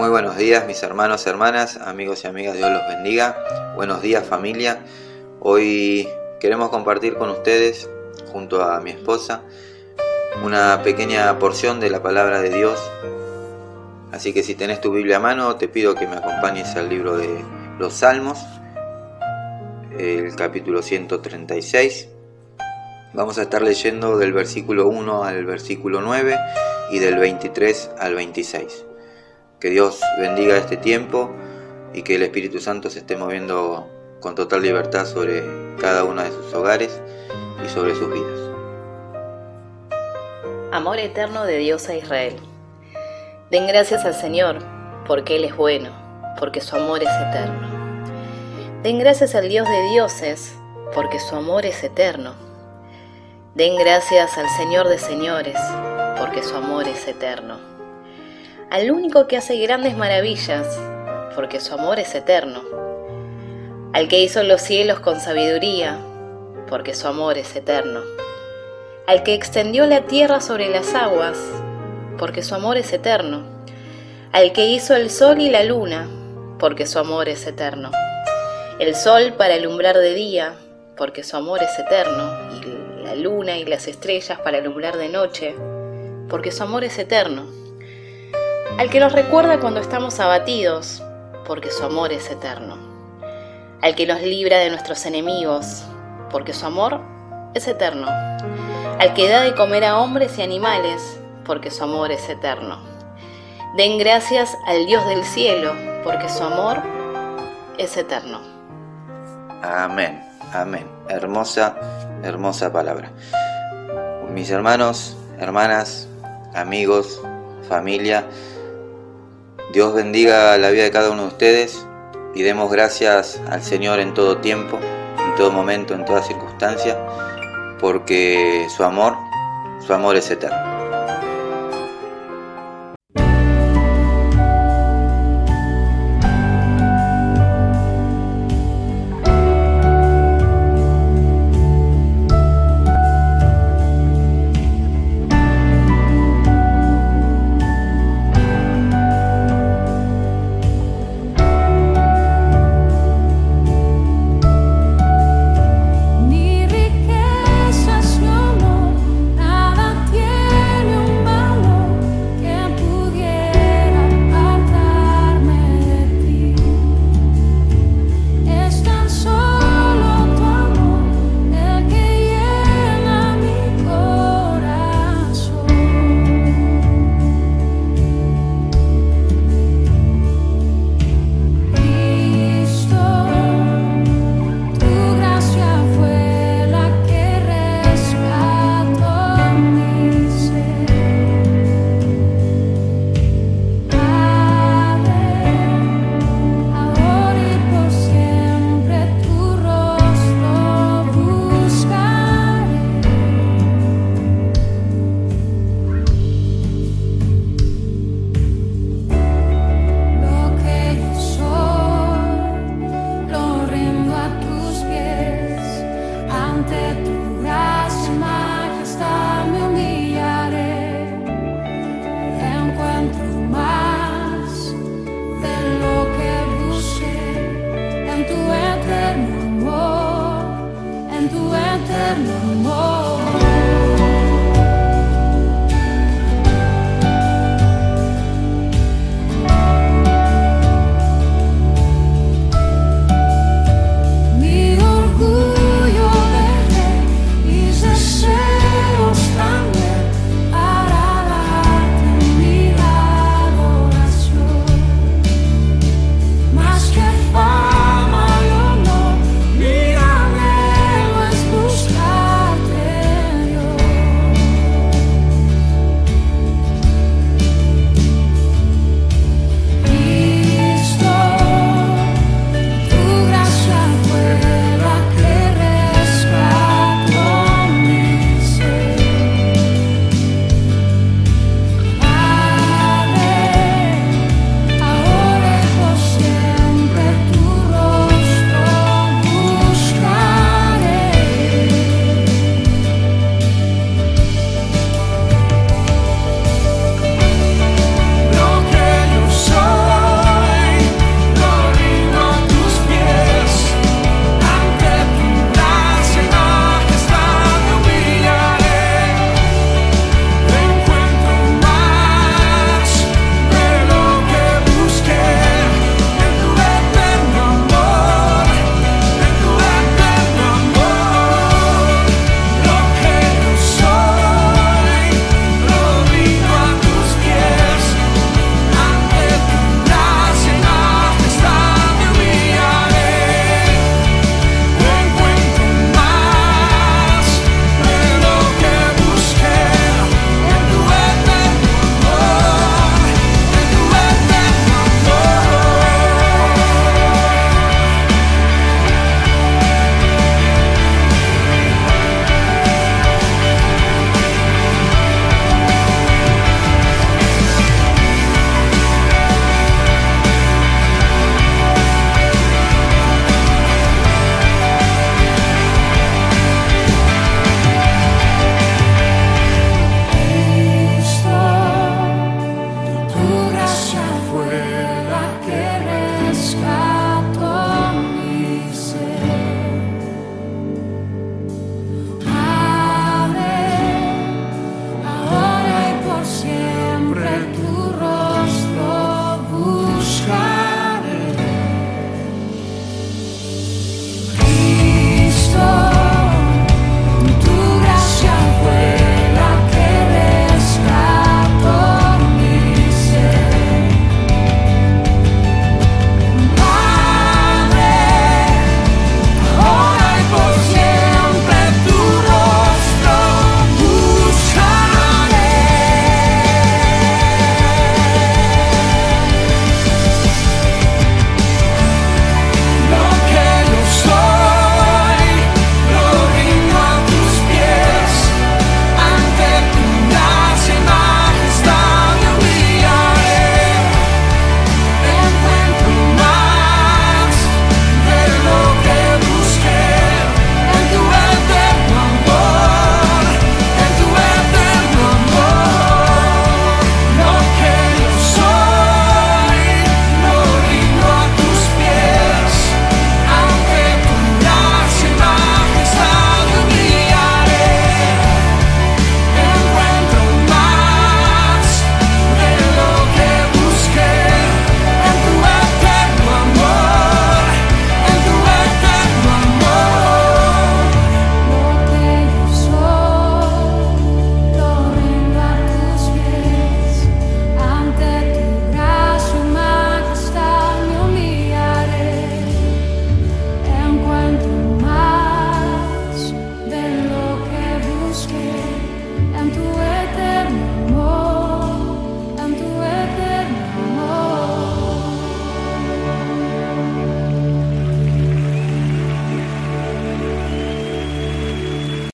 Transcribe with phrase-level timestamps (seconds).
[0.00, 3.36] Muy buenos días mis hermanos, hermanas, amigos y amigas, Dios los bendiga.
[3.76, 4.78] Buenos días familia.
[5.40, 6.08] Hoy
[6.40, 7.86] queremos compartir con ustedes,
[8.32, 9.42] junto a mi esposa,
[10.42, 12.80] una pequeña porción de la palabra de Dios.
[14.10, 17.18] Así que si tenés tu Biblia a mano, te pido que me acompañes al libro
[17.18, 17.44] de
[17.78, 18.38] los Salmos,
[19.98, 22.08] el capítulo 136.
[23.12, 26.38] Vamos a estar leyendo del versículo 1 al versículo 9
[26.90, 28.86] y del 23 al 26.
[29.60, 31.30] Que Dios bendiga este tiempo
[31.92, 33.86] y que el Espíritu Santo se esté moviendo
[34.20, 35.44] con total libertad sobre
[35.78, 36.98] cada uno de sus hogares
[37.62, 38.40] y sobre sus vidas.
[40.72, 42.36] Amor eterno de Dios a Israel.
[43.50, 44.60] Den gracias al Señor,
[45.06, 45.90] porque Él es bueno,
[46.38, 47.68] porque su amor es eterno.
[48.82, 50.54] Den gracias al Dios de dioses,
[50.94, 52.34] porque su amor es eterno.
[53.54, 55.58] Den gracias al Señor de señores,
[56.16, 57.69] porque su amor es eterno.
[58.70, 60.64] Al único que hace grandes maravillas,
[61.34, 62.62] porque su amor es eterno.
[63.92, 65.98] Al que hizo los cielos con sabiduría,
[66.68, 68.02] porque su amor es eterno.
[69.08, 71.36] Al que extendió la tierra sobre las aguas,
[72.16, 73.42] porque su amor es eterno.
[74.30, 76.08] Al que hizo el sol y la luna,
[76.60, 77.90] porque su amor es eterno.
[78.78, 80.54] El sol para alumbrar de día,
[80.96, 82.32] porque su amor es eterno.
[82.60, 85.56] Y la luna y las estrellas para alumbrar de noche,
[86.28, 87.59] porque su amor es eterno.
[88.80, 91.02] Al que nos recuerda cuando estamos abatidos,
[91.46, 92.78] porque su amor es eterno.
[93.82, 95.84] Al que nos libra de nuestros enemigos,
[96.30, 96.98] porque su amor
[97.52, 98.06] es eterno.
[98.98, 102.78] Al que da de comer a hombres y animales, porque su amor es eterno.
[103.76, 106.78] Den gracias al Dios del cielo, porque su amor
[107.76, 108.40] es eterno.
[109.62, 110.86] Amén, amén.
[111.10, 111.76] Hermosa,
[112.22, 113.10] hermosa palabra.
[114.30, 116.08] Mis hermanos, hermanas,
[116.54, 117.20] amigos,
[117.68, 118.24] familia.
[119.72, 121.86] Dios bendiga la vida de cada uno de ustedes
[122.34, 126.98] y demos gracias al Señor en todo tiempo, en todo momento, en toda circunstancia,
[127.80, 129.16] porque su amor,
[129.86, 130.69] su amor es eterno.
[232.10, 232.49] eterno.